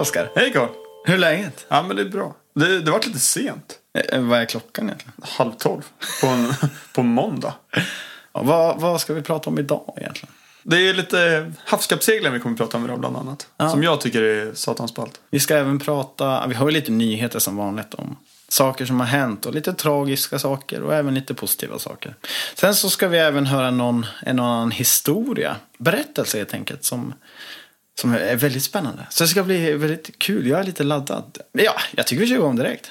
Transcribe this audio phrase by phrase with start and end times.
[0.00, 0.30] Hej Oskar!
[0.34, 0.68] Hej Carl!
[1.04, 1.66] Hur är läget?
[1.68, 2.36] Ja men det är bra.
[2.54, 3.78] Det, det var lite sent.
[3.94, 5.12] Eh, vad är klockan egentligen?
[5.22, 5.82] Halv tolv.
[6.20, 6.54] På en,
[6.94, 7.54] på måndag.
[8.32, 10.32] Ja, vad, vad ska vi prata om idag egentligen?
[10.62, 13.46] Det är lite havskappsseglaren vi kommer att prata om idag bland annat.
[13.56, 13.70] Ja.
[13.70, 15.20] Som jag tycker är satans ballt.
[15.30, 18.16] Vi ska även prata, vi har ju lite nyheter som vanligt om
[18.48, 22.14] saker som har hänt och lite tragiska saker och även lite positiva saker.
[22.54, 27.14] Sen så ska vi även höra någon, en annan historia, berättelse helt enkelt, som,
[28.00, 29.06] som är väldigt spännande.
[29.10, 31.38] Så det ska bli väldigt kul, jag är lite laddad.
[31.52, 32.90] Ja, jag tycker vi kör igång direkt.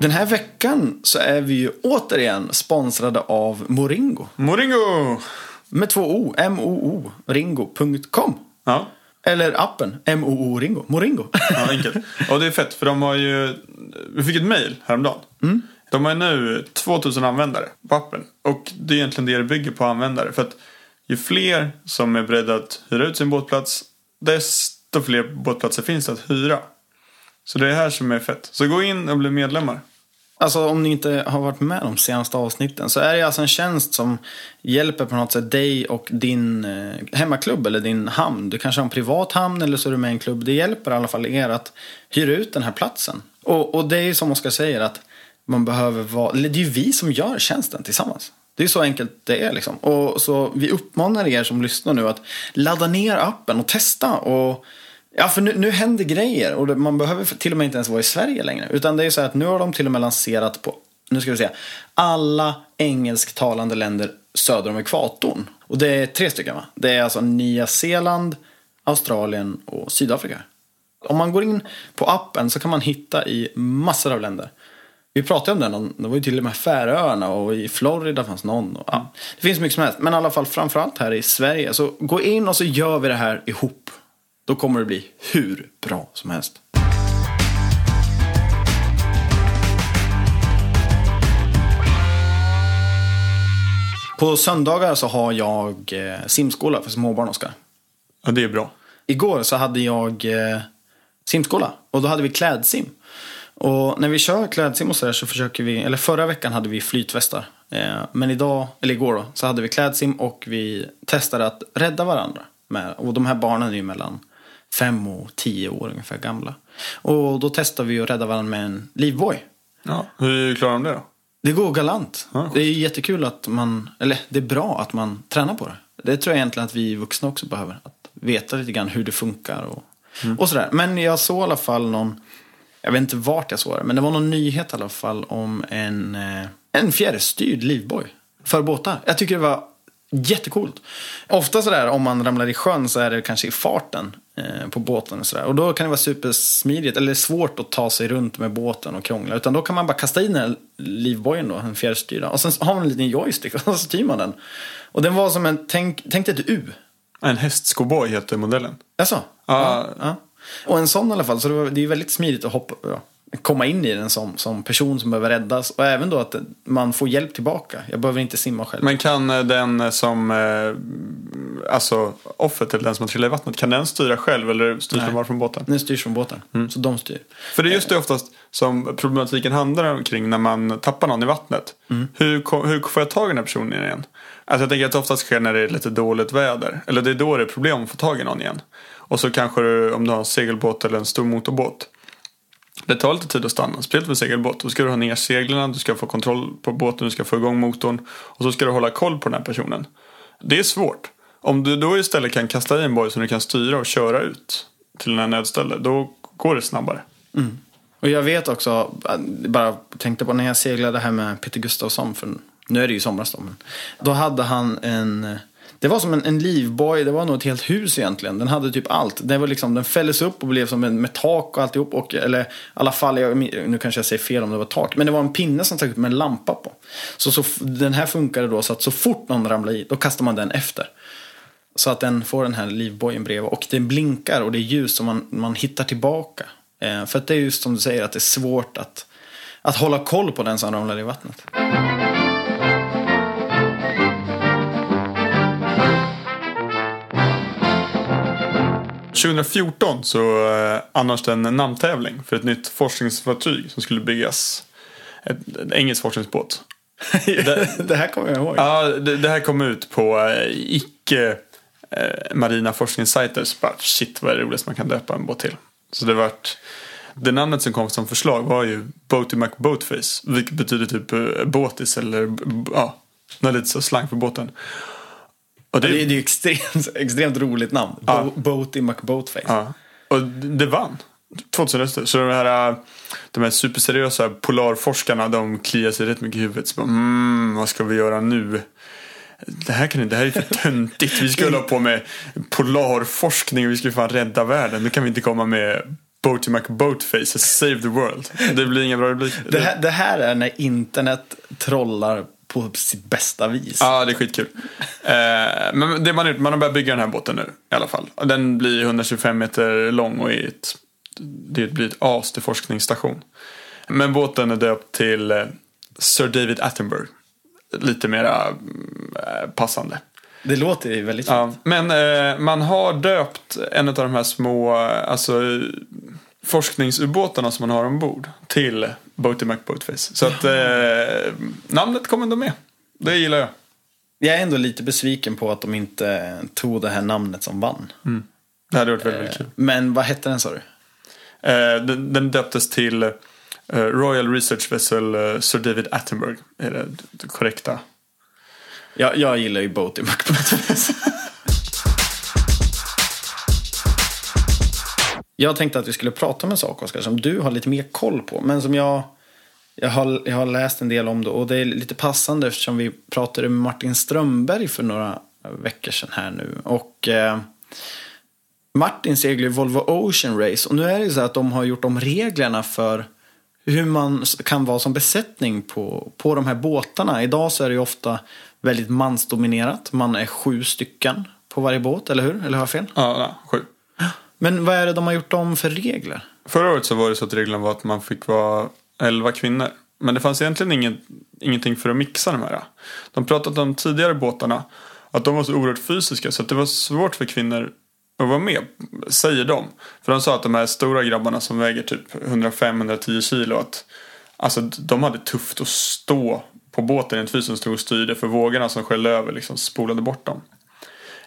[0.00, 4.26] Den här veckan så är vi ju återigen sponsrade av Moringo.
[4.36, 5.20] Moringo!
[5.68, 8.38] Med två O, M-O-O, ringo.com.
[8.64, 8.86] Ja.
[9.26, 11.24] Eller appen, M-O-O Ringo, Moringo.
[11.50, 11.96] ja, enkelt.
[12.30, 13.54] Och det är fett för de har ju...
[14.16, 15.18] Vi fick ett mail häromdagen.
[15.90, 18.24] De har ju nu 2000 användare på appen.
[18.44, 20.32] Och det är egentligen det det bygger på användare.
[20.32, 20.56] För att
[21.08, 23.84] ju fler som är beredda att hyra ut sin båtplats
[24.20, 26.58] desto fler båtplatser finns det att hyra.
[27.44, 28.48] Så det är det här som är fett.
[28.52, 29.80] Så gå in och bli medlemmar.
[30.40, 33.48] Alltså om ni inte har varit med de senaste avsnitten så är det alltså en
[33.48, 34.18] tjänst som
[34.62, 38.50] hjälper på något sätt dig och din eh, hemmaklubb eller din hamn.
[38.50, 40.44] Du kanske har en privat hamn eller så är du med i en klubb.
[40.44, 41.72] Det hjälper i alla fall er att
[42.10, 43.22] hyra ut den här platsen.
[43.44, 45.00] Och, och det är ju som Oskar säger att
[45.48, 48.32] man behöver vara, det är ju vi som gör tjänsten tillsammans.
[48.54, 49.76] Det är så enkelt det är liksom.
[49.76, 52.20] Och så vi uppmanar er som lyssnar nu att
[52.52, 54.16] ladda ner appen och testa.
[54.16, 54.64] Och
[55.10, 58.00] Ja, för nu, nu händer grejer och man behöver till och med inte ens vara
[58.00, 58.68] i Sverige längre.
[58.70, 60.74] Utan det är så här att nu har de till och med lanserat på,
[61.10, 61.48] nu ska vi se,
[61.94, 65.48] alla engelsktalande länder söder om ekvatorn.
[65.60, 66.64] Och det är tre stycken va?
[66.74, 68.36] Det är alltså Nya Zeeland,
[68.84, 70.42] Australien och Sydafrika.
[71.08, 71.62] Om man går in
[71.94, 74.50] på appen så kan man hitta i massor av länder.
[75.18, 78.44] Vi pratade om den, det var ju till och med Färöarna och i Florida fanns
[78.44, 78.76] någon.
[78.76, 81.74] Och, ja, det finns mycket som helst, men i alla fall framförallt här i Sverige.
[81.74, 83.90] Så gå in och så gör vi det här ihop.
[84.46, 86.60] Då kommer det bli hur bra som helst.
[94.18, 97.52] På söndagar så har jag eh, simskola för småbarn, Oskar.
[98.26, 98.70] Ja, det är bra.
[99.06, 100.60] Igår så hade jag eh,
[101.28, 102.86] simskola och då hade vi klädsim.
[103.60, 106.68] Och när vi kör klädsim och så där så försöker vi, eller förra veckan hade
[106.68, 107.44] vi flytvästar.
[107.70, 112.04] Eh, men idag, eller igår då, så hade vi klädsim och vi testade att rädda
[112.04, 112.42] varandra.
[112.68, 114.18] Med, och de här barnen är ju mellan
[114.78, 116.54] fem och tio år ungefär gamla.
[116.94, 119.44] Och då testade vi att rädda varandra med en livboj.
[119.82, 120.06] Ja.
[120.18, 121.06] Hur klarar de det då?
[121.42, 122.28] Det går galant.
[122.32, 122.50] Ja.
[122.54, 125.76] Det är jättekul att man, eller det är bra att man tränar på det.
[126.02, 127.80] Det tror jag egentligen att vi vuxna också behöver.
[127.82, 129.84] Att veta lite grann hur det funkar och,
[130.38, 130.68] och sådär.
[130.72, 132.20] Men jag såg i alla fall någon,
[132.88, 135.24] jag vet inte vart jag såg det, men det var någon nyhet i alla fall
[135.24, 139.00] om en, eh, en fjärrstyrd livboj för båtar.
[139.04, 139.64] Jag tycker det var
[140.10, 140.74] jättecoolt.
[141.28, 144.80] Ofta sådär om man ramlar i sjön så är det kanske i farten eh, på
[144.80, 145.44] båten och sådär.
[145.44, 149.04] Och då kan det vara supersmidigt eller svårt att ta sig runt med båten och
[149.04, 149.34] krångla.
[149.36, 152.28] Utan då kan man bara kasta in den här livbojen då, en fjärrstyrda.
[152.28, 154.32] Och sen har man en liten joystick och så styr man den.
[154.92, 156.62] Och den var som en, tänk, tänk dig ett U.
[157.20, 158.74] En hästskoboj heter modellen.
[158.98, 159.22] Alltså?
[159.46, 159.88] Ja.
[160.00, 160.16] ja.
[160.66, 161.40] Och en sån i alla fall.
[161.40, 163.00] Så det, var, det är väldigt smidigt att hoppa, ja,
[163.42, 165.70] komma in i den som, som person som behöver räddas.
[165.70, 167.78] Och även då att man får hjälp tillbaka.
[167.90, 168.84] Jag behöver inte simma själv.
[168.84, 173.56] Men kan eh, den som, eh, alltså offret eller den som har trillat i vattnet,
[173.56, 175.64] kan den styra själv eller styrs den bara från båten?
[175.66, 176.42] Den styrs från båten.
[176.70, 177.18] Så de styr.
[177.54, 181.26] För det är just det oftast som problematiken handlar omkring när man tappar någon i
[181.26, 181.74] vattnet.
[182.14, 184.06] Hur, ko- hur får jag tag i den här personen igen?
[184.44, 186.80] Alltså jag tänker att det oftast sker när det är lite dåligt väder.
[186.86, 188.60] Eller det är då det är problem att få tag i någon igen.
[189.08, 191.88] Och så kanske du, om du har en segelbåt eller en stor motorbåt.
[192.86, 193.82] Det tar lite tid att stanna.
[193.82, 194.60] Speciellt med segelbåt.
[194.60, 197.36] Då ska du ha ner seglen, du ska få kontroll på båten, du ska få
[197.36, 198.00] igång motorn.
[198.10, 199.86] Och så ska du hålla koll på den här personen.
[200.40, 201.10] Det är svårt.
[201.40, 204.20] Om du då istället kan kasta i en boj som du kan styra och köra
[204.20, 204.66] ut
[204.98, 205.84] till den här nödstället.
[205.84, 207.00] Då går det snabbare.
[207.34, 207.58] Mm.
[208.00, 208.94] Och jag vet också,
[209.28, 212.28] bara tänkte på när jag seglade här med Peter Gustafsson, för
[212.68, 213.56] nu är det ju somras då, men
[214.00, 215.38] då hade han en,
[215.78, 218.38] det var som en, en livboj, det var nog ett helt hus egentligen.
[218.38, 219.20] Den hade typ allt.
[219.24, 221.94] Den, var liksom, den fälldes upp och blev som en med tak och alltihop.
[221.94, 224.96] Och, eller i alla fall, jag, nu kanske jag säger fel om det var tak,
[224.96, 226.72] men det var en pinne som stack upp med en lampa på.
[227.16, 230.24] Så, så den här funkade då så att så fort någon ramlade i, då kastar
[230.24, 230.86] man den efter.
[231.74, 233.50] Så att den får den här livbojen bredvid.
[233.50, 236.44] Och den blinkar och det är ljus som man, man hittar tillbaka.
[236.80, 239.06] Eh, för att det är just som du säger att det är svårt att,
[239.62, 241.42] att hålla koll på den som ramlar i vattnet.
[249.22, 254.64] 2014 så eh, annars det en namntävling för ett nytt forskningsfartyg som skulle byggas.
[255.24, 256.64] Ett, en engelsk forskningsbåt.
[257.78, 258.54] det, här kommer jag ihåg.
[258.56, 261.36] Ja, det, det här kom ut på eh, icke
[261.90, 263.44] eh, marina forskningssajter.
[263.44, 265.56] Så bara, shit vad är det roligast man kan döpa en båt till.
[265.92, 266.56] Så det vart...
[267.20, 270.32] Det namnet som kom som förslag var ju Boaty McBoatface.
[270.32, 272.36] Vilket betyder typ eh, båtis eller
[272.72, 272.96] ja,
[273.40, 274.50] lite så slang för båten.
[275.70, 277.94] Och Det är ju extremt, extremt roligt namn.
[278.06, 278.22] Ja.
[278.34, 279.44] Bo- Boaty McBoatface.
[279.48, 279.72] Ja.
[280.08, 280.96] Och det vann.
[281.56, 282.04] 2000 röster.
[282.04, 282.74] Så de här,
[283.30, 286.68] de här superseriösa polarforskarna de kliar sig rätt mycket i huvudet.
[286.68, 288.62] Så bara, mm, vad ska vi göra nu?
[289.46, 291.22] Det här, kan, det här är för töntigt.
[291.22, 292.00] Vi ska hålla på med
[292.50, 294.82] polarforskning och vi ska fan rädda världen.
[294.82, 298.30] Nu kan vi inte komma med Boaty McBoatface, save the world.
[298.54, 299.42] Det blir inga bra rubriker.
[299.48, 303.78] Det, det här är när internet trollar på sitt bästa vis.
[303.80, 304.48] Ja, det är skitkul.
[305.02, 307.74] Eh, men det man, har gjort, man har börjat bygga den här båten nu i
[307.74, 308.10] alla fall.
[308.24, 310.76] Den blir 125 meter lång och är ett,
[311.50, 313.24] det blir ett as till forskningsstation.
[313.88, 315.44] Men båten är döpt till eh,
[315.98, 317.10] Sir David Attenborough.
[317.78, 318.46] Lite mera
[319.16, 320.00] eh, passande.
[320.42, 321.34] Det låter ju väldigt fint.
[321.36, 325.42] Ja, men eh, man har döpt en av de här små alltså,
[326.48, 330.16] forskningsubåtarna som man har ombord till Boaty McBoatface.
[330.16, 331.32] Så att eh,
[331.66, 332.52] namnet kommer ändå med.
[332.98, 333.48] Det gillar jag.
[334.18, 337.92] Jag är ändå lite besviken på att de inte tog det här namnet som vann.
[338.70, 339.46] Det hade varit väldigt, väldigt kul.
[339.54, 340.60] Men vad hette den sa du?
[341.48, 343.12] Eh, den, den döptes till eh,
[343.72, 346.40] Royal Research Vessel eh, Sir David Attenborough.
[346.58, 347.78] Är det, det korrekta?
[348.94, 350.94] Jag, jag gillar ju Boaty McBoatface.
[355.40, 357.82] jag tänkte att vi skulle prata om en sak, Oskar, som du har lite mer
[357.92, 358.40] koll på.
[358.40, 359.02] Men som jag,
[359.74, 361.30] jag, har, jag har läst en del om det.
[361.30, 365.18] Och det är lite passande eftersom vi pratade med Martin Strömberg för några
[365.62, 366.58] veckor sedan här nu.
[366.64, 367.38] Och eh,
[368.74, 370.68] Martin seglar ju Volvo Ocean Race.
[370.68, 373.04] Och nu är det ju så att de har gjort om reglerna för
[373.64, 377.22] hur man kan vara som besättning på, på de här båtarna.
[377.22, 378.20] Idag så är det ju ofta
[378.60, 379.92] väldigt mansdominerat.
[379.92, 382.44] Man är sju stycken på varje båt, eller hur?
[382.44, 382.86] Eller har jag fel?
[382.94, 383.64] Ja, ja, sju.
[384.38, 386.24] Men vad är det de har gjort om för regler?
[386.46, 388.68] Förra året så var det så att reglerna var att man fick vara
[389.00, 389.68] elva kvinnor.
[390.00, 390.98] Men det fanns egentligen ingen,
[391.40, 392.62] ingenting för att mixa de här.
[393.14, 394.64] De pratade om tidigare båtarna.
[395.10, 397.72] Att de var så oerhört fysiska så att det var svårt för kvinnor
[398.18, 398.66] att vara med.
[399.08, 399.64] Säger de.
[400.02, 403.56] För de sa att de här stora grabbarna som väger typ 105-110 kilo.
[403.56, 403.84] Att,
[404.36, 406.42] alltså de hade tufft att stå
[406.72, 407.60] på båten rent fysiskt.
[407.60, 408.14] stod och styrde.
[408.14, 410.42] För vågorna som sköljde över liksom spolade bort dem.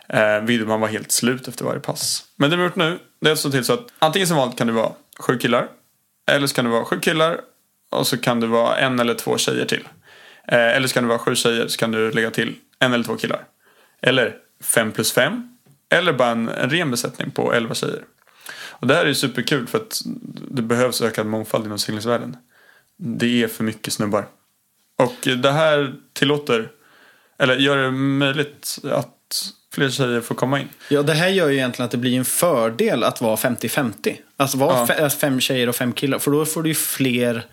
[0.10, 2.26] Eh, vill man var helt slut efter varje pass.
[2.36, 4.38] Men det vi har gjort nu, det är att se till så att antingen som
[4.38, 5.68] vanligt kan det vara sju killar.
[6.32, 7.42] Eller så kan det vara sju killar
[7.92, 9.88] och så kan det vara en eller två tjejer till.
[10.48, 13.04] Eh, eller så kan det vara sju tjejer så kan du lägga till en eller
[13.04, 13.44] två killar.
[14.02, 15.58] Eller fem plus fem.
[15.90, 18.04] Eller bara en, en ren besättning på elva tjejer.
[18.70, 20.02] Och det här är ju superkul för att
[20.52, 22.38] det behövs ökad mångfald inom seglingsvärlden.
[22.98, 24.26] Det är för mycket snubbar.
[24.98, 26.72] Och det här tillåter,
[27.38, 30.70] eller gör det möjligt att fler tjejer får komma in.
[30.90, 34.16] Ja, det här gör ju egentligen att det blir en fördel att vara 50-50.
[34.38, 34.86] Alltså vara Ja.
[34.86, 36.20] fe- fem tjejer och fem killar.
[36.20, 37.46] För då får du ju fler,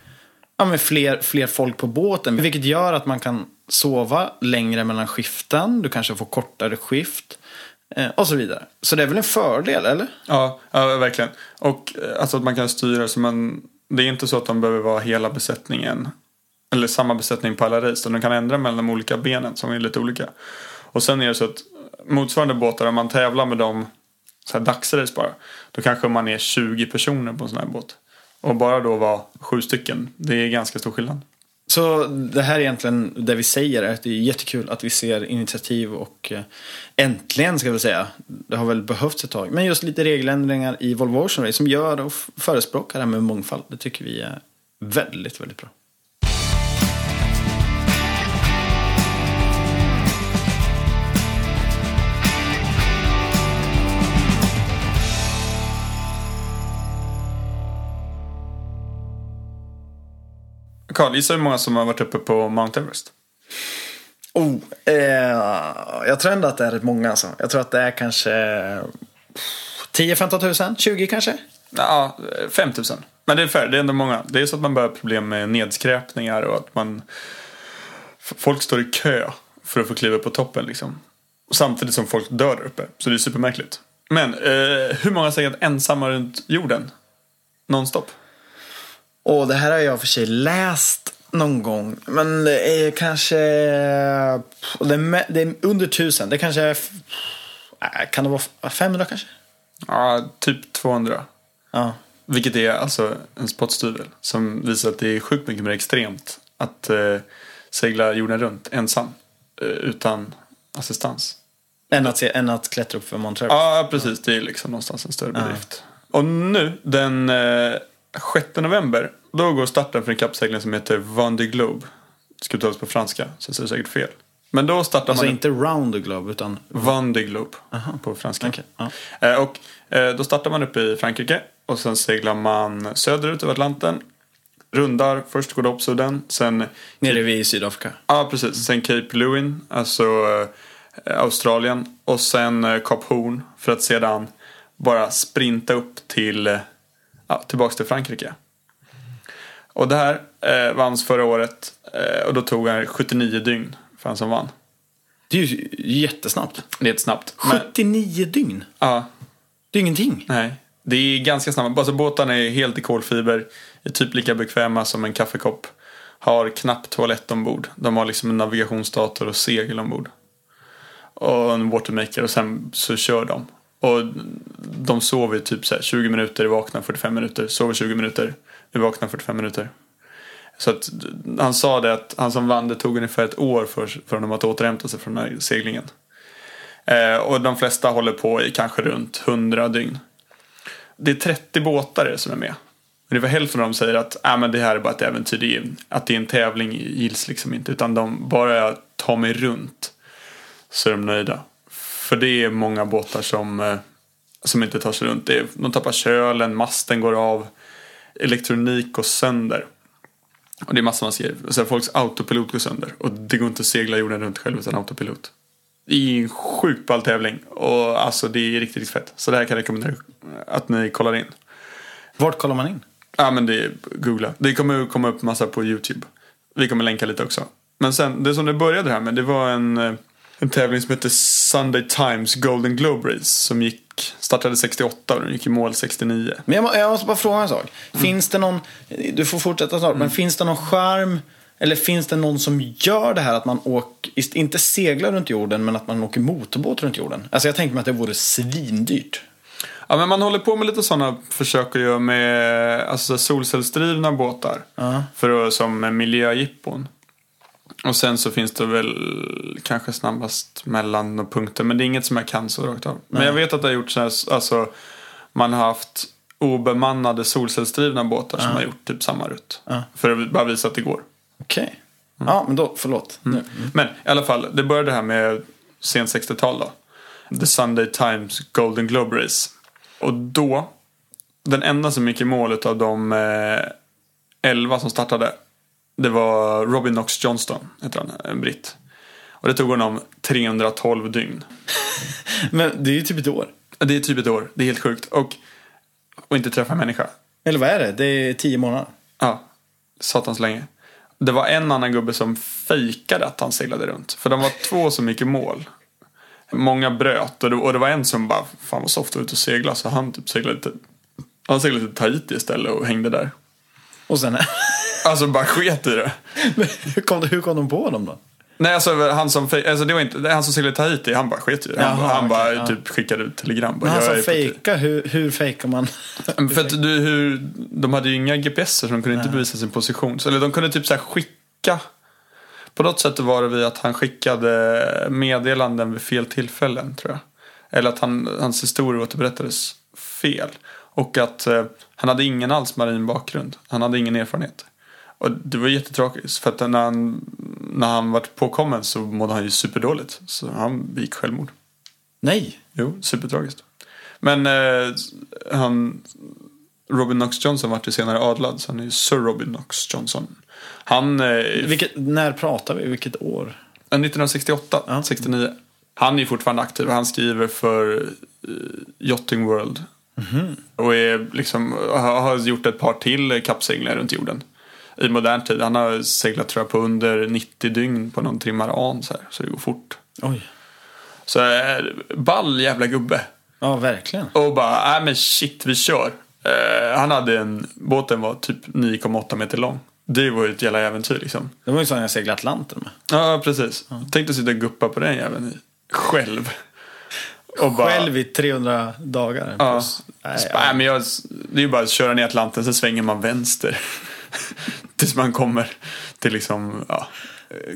[0.56, 2.36] ja, men fler, fler folk på båten.
[2.42, 5.82] Vilket gör att man kan sova längre mellan skiften.
[5.82, 7.38] Du kanske får kortare skift.
[7.96, 8.62] Eh, och så vidare.
[8.82, 10.06] Så det är väl en fördel, eller?
[10.26, 11.30] Ja, ja verkligen.
[11.60, 13.62] Och eh, alltså att man kan styra så man...
[13.90, 16.08] Det är inte så att de behöver vara hela besättningen.
[16.75, 18.08] Eller samma besättning på alla race.
[18.08, 20.28] De kan ändra mellan de olika benen som är lite olika.
[20.92, 21.56] Och sen är det så att
[22.07, 23.87] motsvarande båtar, om man tävlar med dem
[24.45, 25.31] så här dagsrace bara.
[25.73, 27.97] Då kanske man är 20 personer på en sån här båt.
[28.40, 30.09] Och bara då vara sju stycken.
[30.17, 31.21] Det är ganska stor skillnad.
[31.67, 34.90] Så det här är egentligen det vi säger är att det är jättekul att vi
[34.90, 36.40] ser initiativ och eh,
[36.97, 40.95] äntligen ska vi säga, det har väl behövts ett tag, men just lite regeländringar i
[40.95, 43.62] Volvo Ocean Race som gör och förespråkar det här med mångfald.
[43.69, 44.40] Det tycker vi är
[44.81, 45.69] väldigt, väldigt bra.
[60.95, 63.12] Karl, gissa hur många som har varit uppe på Mount Everest?
[64.35, 64.95] Oh, eh,
[66.07, 67.28] jag tror ändå att det är rätt många alltså.
[67.38, 68.30] Jag tror att det är kanske
[69.92, 71.38] 10-15 tusen, 20 kanske?
[71.71, 72.18] Ja,
[72.50, 72.85] 5 000.
[73.25, 74.23] Men det är fair, det är ändå många.
[74.28, 77.02] Det är så att man börjar problem med nedskräpningar och att man...
[78.18, 79.30] Folk står i kö
[79.64, 81.00] för att få kliva upp på toppen liksom.
[81.50, 82.87] Samtidigt som folk dör där uppe.
[82.99, 83.80] Så det är supermärkligt.
[84.11, 86.90] Men eh, hur många har seglat ensamma runt jorden?
[87.68, 88.11] Nonstop?
[89.28, 91.97] Och det här har jag för sig läst någon gång.
[92.06, 93.37] Men det är kanske...
[93.37, 96.28] Det är, det är under tusen.
[96.28, 96.76] Det kanske är...
[97.80, 99.26] äh, Kan det vara 500 kanske?
[99.87, 101.25] Ja, typ 200.
[101.73, 101.92] Ja.
[102.26, 106.90] Vilket är alltså en spottstyvel som visar att det är sjukt mycket mer extremt att
[106.90, 107.16] eh,
[107.70, 109.08] segla jorden runt ensam.
[109.62, 110.35] eh, Utan
[110.78, 111.37] assistans.
[111.92, 113.61] Än att, se, än att klättra upp för Mount Everest.
[113.61, 114.23] Ja, precis.
[114.23, 115.82] Det är liksom någonstans en större bedrift.
[116.11, 117.75] Och nu, den eh,
[118.34, 121.86] 6 november, då går starten för en kappsegling som heter Vendée Globe.
[122.38, 124.08] Det ska uttalas på franska, så jag säger säkert fel.
[124.50, 126.58] Men då startar Alltså man inte round the globe utan...
[126.68, 127.50] Vendée Globe
[128.02, 128.48] på franska.
[128.48, 128.90] Okej, ja.
[129.20, 129.58] Eh, och
[129.96, 134.00] eh, då startar man uppe i Frankrike och sen seglar man söderut över Atlanten.
[134.70, 136.64] Rundar, först går Dobbsudden, sen
[136.98, 137.92] Nere vid Sydafrika.
[138.06, 138.64] Ja, precis.
[138.64, 140.04] Sen Cape Lewin, alltså
[141.04, 141.98] eh, Australien.
[142.04, 144.26] Och sen Kap Horn för att sedan
[144.76, 146.58] bara sprinta upp till,
[147.28, 148.35] ja, tillbaks till Frankrike.
[149.73, 154.08] Och det här eh, vanns förra året eh, och då tog han 79 dygn för
[154.08, 154.49] han som vann.
[155.28, 156.62] Det är ju jättesnabbt.
[156.80, 157.35] Det är ett snabbt.
[157.50, 158.64] Men, 79 dygn.
[158.78, 159.04] ja,
[159.70, 160.25] Det är ingenting.
[160.28, 160.54] nej.
[160.82, 161.78] Det är ganska snabbt.
[161.78, 163.47] Alltså båtarna är helt i kolfiber.
[163.82, 165.66] Är typ lika bekväma som en kaffekopp.
[166.18, 167.68] Har knappt toalett ombord.
[167.76, 170.11] De har liksom en navigationsdator och segel ombord.
[171.14, 173.47] Och en watermaker och sen så kör de.
[173.80, 174.02] Och
[174.78, 177.47] de sover typ så här 20 minuter, vaknar 45 minuter.
[177.47, 178.35] Sover 20 minuter,
[178.73, 179.68] är vakna 45 minuter.
[180.58, 180.90] Så att
[181.38, 184.32] han sa det att han som vann det tog ungefär ett år för, för honom
[184.32, 185.85] att återhämta sig från den här seglingen.
[186.85, 189.99] Eh, och de flesta håller på i kanske runt 100 dygn.
[190.97, 192.54] Det är 30 båtar som är med.
[193.11, 195.38] Ungefär hälften av dem säger att äh, men det här är bara ett äventyr.
[195.38, 197.73] Det är, att det är en tävling gills liksom inte.
[197.73, 199.92] Utan de bara jag tar mig runt
[200.70, 201.40] så är de nöjda.
[202.08, 203.76] För det är många båtar som, eh,
[204.44, 205.26] som inte tar sig runt.
[205.26, 207.46] Det är, de tappar kölen, masten går av,
[208.20, 209.66] elektronik går sönder.
[210.66, 211.34] Och det är massor man ser.
[211.48, 212.94] Så här, folks autopilot går sönder.
[212.98, 215.32] Och det går inte att segla jorden runt själv utan autopilot.
[215.86, 217.38] Det är en sjukt ball tävling.
[217.48, 219.12] Och alltså det är riktigt, riktigt fett.
[219.16, 219.94] Så det här kan jag rekommendera
[220.46, 221.26] att ni kollar in.
[222.16, 222.84] Vart kollar man in?
[223.16, 224.34] Ja men det är googla.
[224.38, 226.06] Det kommer komma upp massa på YouTube.
[226.54, 227.44] Vi kommer länka lite också.
[227.78, 229.92] Men sen, det som det började här med, det var en, eh,
[230.38, 233.25] en tävling som heter Sunday Times Golden Globe Race.
[233.25, 236.33] Som gick, startade 68 och den gick i mål 69.
[236.45, 237.73] Men jag, må, jag måste bara fråga en sak.
[237.92, 238.61] Finns det någon,
[239.12, 241.21] du får fortsätta snart, men finns det någon skärm
[241.59, 245.64] eller finns det någon som gör det här att man åker, inte seglar runt jorden
[245.64, 247.28] men att man åker motorbåt runt jorden?
[247.30, 249.23] Alltså jag tänker mig att det vore svindyrt.
[249.88, 254.62] Ja men man håller på med lite sådana försök att göra med alltså, solcellsdrivna båtar.
[255.14, 256.88] För att, som miljöjippon.
[257.85, 261.64] Och sen så finns det väl kanske snabbast mellan punkter.
[261.64, 262.99] Men det är inget som jag kan så rakt av.
[263.08, 264.68] Men jag vet att det har gjorts så här, alltså
[265.32, 266.04] man har haft
[266.38, 269.62] obemannade solcellsdrivna båtar som har gjort typ samma rutt.
[269.94, 271.02] För att bara visa att det går.
[271.40, 271.82] Okej.
[272.26, 273.18] Ja, men då, förlåt.
[273.23, 273.44] Nu.
[273.75, 275.42] Men i alla fall, det började här med
[275.80, 276.73] sent 60-tal då.
[277.38, 279.50] The Sunday Times Golden Globe Race.
[280.00, 280.68] Och då,
[281.42, 283.61] den enda som gick i mål av de eh,
[284.42, 285.32] 11 som startade.
[285.99, 288.76] Det var Robin Knox Johnston, heter han, en britt.
[289.31, 291.45] Och det tog honom 312 dygn.
[292.50, 293.49] Men det är ju typ ett år.
[293.78, 295.05] Det är typ ett år, det är helt sjukt.
[295.05, 295.37] Och,
[296.28, 297.07] och inte träffa en människa.
[297.45, 297.93] Eller vad är det?
[297.93, 298.87] Det är tio månader.
[299.19, 299.45] Ja,
[300.00, 300.64] satans länge.
[301.19, 304.12] Det var en annan gubbe som fejkade att han seglade runt.
[304.12, 305.69] För de var två som gick i mål.
[306.52, 309.33] Många bröt och det, och det var en som bara, fan vad soft att ut
[309.33, 309.75] och segla.
[309.75, 310.73] Så han typ seglade till,
[311.49, 313.31] han seglade till Tahiti istället och hängde där.
[314.07, 314.38] Och sen...
[315.10, 316.12] Alltså bara sket i det.
[316.56, 318.18] Men hur, kom, hur kom de på dem då?
[318.60, 321.40] Nej alltså han som, alltså, det var inte, han som seglade till Tahiti, han bara
[321.40, 321.82] sket i det.
[321.82, 322.66] Han, Jaha, han bara okej, ja.
[322.66, 323.78] typ skickade ut telegram.
[323.78, 325.86] Bara, Men han "Jag som är på Tahiti." fejkar, hur, hur fejkar man?
[326.54, 329.70] För att du, hur, de hade ju inga GPSer så de kunde inte bevisa sin
[329.70, 330.20] position.
[330.20, 331.80] Så, eller de kunde typ så här skicka.
[332.74, 337.20] På något sätt var det vid att han skickade meddelanden vid fel tillfällen tror jag.
[337.78, 340.48] Eller att han, hans historia återberättades fel.
[340.70, 341.64] Och att eh,
[341.96, 343.56] han hade ingen alls marin bakgrund.
[343.68, 344.64] Han hade ingen erfarenhet.
[345.18, 346.37] Och det var jättetråkigt.
[346.37, 347.25] För att när han,
[347.72, 350.20] när han var påkommen så mådde han ju superdåligt.
[350.26, 351.50] Så han begick självmord.
[352.20, 352.60] Nej.
[352.72, 353.64] Jo, supertragiskt.
[354.20, 354.94] Men eh,
[355.52, 356.00] han,
[356.90, 360.26] Robin Knox Johnson vart ju senare adlad, så han är ju Sir Robin Knox Johnson.
[360.84, 362.87] Han, eh, Vilket, när pratar vi?
[362.87, 363.62] Vilket år?
[363.90, 365.02] 1968, Ja.
[365.02, 365.48] 69.
[365.94, 368.08] Han är ju fortfarande aktiv och han skriver för
[368.48, 368.50] eh,
[368.98, 369.82] Yachting World.
[370.76, 374.42] Och är liksom, har gjort ett par till kappseglingar runt jorden.
[375.00, 375.61] I modern tid.
[375.61, 379.23] Han har seglat tror jag på under 90 dygn på någon trimmar an så här.
[379.31, 379.99] Så det går fort.
[380.23, 380.47] Oj.
[381.25, 381.40] Så
[382.17, 383.21] ball jävla gubbe.
[383.61, 384.26] Ja, verkligen.
[384.33, 386.12] Och bara, nej men shit vi kör.
[386.45, 389.81] Eh, han hade en, båten var typ 9,8 meter lång.
[390.05, 391.50] Det var ju ett jävla äventyr liksom.
[391.64, 392.90] Det var ju så jag seglade Atlanten med.
[393.11, 393.88] Ja precis.
[394.12, 395.61] Tänkte sitta och guppa på den jäveln
[395.93, 396.50] själv.
[397.61, 399.57] Och bara, Själv i 300 dagar.
[399.59, 399.73] Ja.
[399.73, 403.02] Plus, nej, nej, men jag, det är ju bara att köra ner Atlanten, sen svänger
[403.02, 403.78] man vänster.
[404.99, 405.71] Tills man kommer
[406.19, 407.09] till liksom, ja.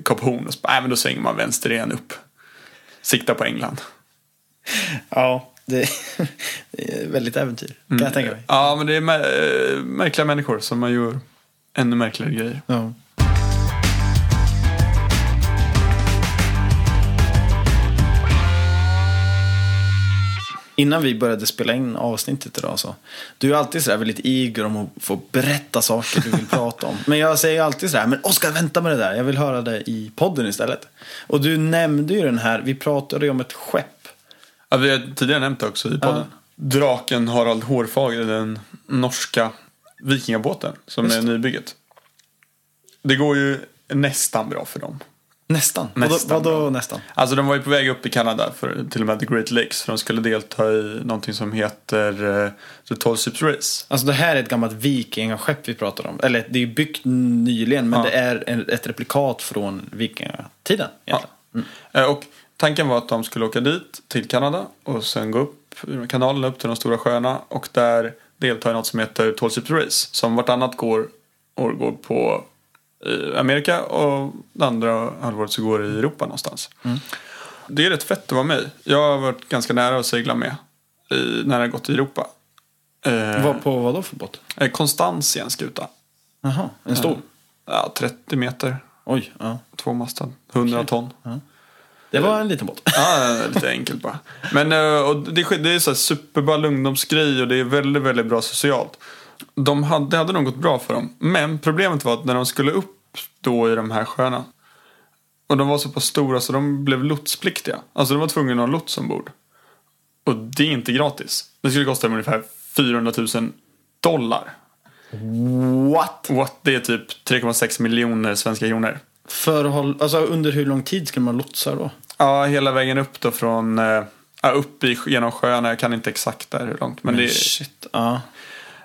[0.04, 2.12] Kap Horn och så, nej, men då svänger man vänster igen upp.
[3.02, 3.80] Sikta på England.
[5.08, 5.88] Ja, det,
[6.70, 7.74] det är väldigt äventyr.
[7.88, 8.42] Kan jag tänka mig.
[8.48, 11.20] Ja, men det är eh, märkliga människor som man gör
[11.74, 12.60] ännu märkligare grejer.
[12.66, 12.92] Ja.
[20.82, 22.94] Innan vi började spela in avsnittet idag så.
[23.38, 26.96] Du är alltid sådär väldigt eager om att få berätta saker du vill prata om.
[27.06, 29.14] Men jag säger alltid sådär, men Oskar vänta med det där.
[29.14, 30.88] Jag vill höra det i podden istället.
[31.26, 34.08] Och du nämnde ju den här, vi pratade ju om ett skepp.
[34.68, 36.24] Ja, vi har tidigare nämnt det också i podden.
[36.54, 39.50] Draken Harald Hårfager, den norska
[40.02, 41.74] vikingabåten som Just är nybygget.
[43.02, 43.58] Det går ju
[43.88, 44.98] nästan bra för dem.
[45.52, 45.88] Nästan.
[45.94, 47.00] Nästan Vadå, vadå nästan?
[47.14, 49.50] Alltså de var ju på väg upp i Kanada för till och med The Great
[49.50, 52.50] Lakes för de skulle delta i någonting som heter uh,
[52.88, 53.84] The Tall Ships Race.
[53.88, 56.20] Alltså det här är ett gammalt vikingaskepp vi pratar om.
[56.22, 58.06] Eller det är byggt nyligen men Ja.
[58.06, 60.88] det är ett replikat från vikingatiden.
[61.04, 61.22] Ja.
[61.52, 61.66] egentligen.
[61.92, 62.24] Eh, Och
[62.56, 65.58] tanken var att de skulle åka dit till Kanada och sen gå upp
[66.08, 69.70] kanalen upp till de stora sjöarna och där delta i något som heter Tall Ships
[69.70, 71.08] Race som vartannat går,
[71.56, 72.44] år går på
[73.06, 76.70] i Amerika och det andra halvåret så går det i Europa någonstans.
[77.68, 78.70] Det är rätt fett att vara med.
[78.84, 80.56] Jag har varit ganska nära att segla med
[81.10, 82.26] i, när det har gått i Europa.
[83.06, 84.40] Eh, Vad på vad då för båt?
[84.56, 85.88] eh, Konstans i en skuta.
[86.40, 87.16] Jaha, en stor?
[87.66, 89.58] Ja, 30 meter, Oj, ja.
[89.76, 90.86] tvåmastad, 100 Okej.
[90.88, 91.10] ton.
[92.10, 92.80] Det var en liten båt.
[92.96, 94.18] Ja, lite enkelt bara.
[94.52, 98.26] Men eh, och det, det är så här superball ungdomsgrej och det är väldigt, väldigt
[98.26, 98.98] bra socialt.
[99.54, 101.14] De hade, det hade nog gått bra för dem.
[101.18, 104.44] Men problemet var att när de skulle upp då i de här sjöarna.
[105.46, 107.78] Och de var så pass stora så de blev lotspliktiga.
[107.92, 109.30] Alltså de var tvungna att ha lots ombord.
[110.24, 111.44] Och det är inte gratis.
[111.60, 112.42] Det skulle kosta dem ungefär
[112.76, 113.52] 400 000
[114.00, 114.54] dollar.
[115.92, 116.26] What?
[116.30, 116.58] What?
[116.62, 118.98] Det är typ 3,6 miljoner svenska kronor.
[119.28, 121.90] För att hålla, alltså under hur lång tid ska man lotsa då?
[122.16, 124.02] Ja, hela vägen upp då från eh,
[124.42, 125.68] ja, upp i, genom sjöarna.
[125.68, 127.02] Jag kan inte exakt där hur långt.
[127.02, 127.86] Men det, shit.
[127.92, 128.20] Ja.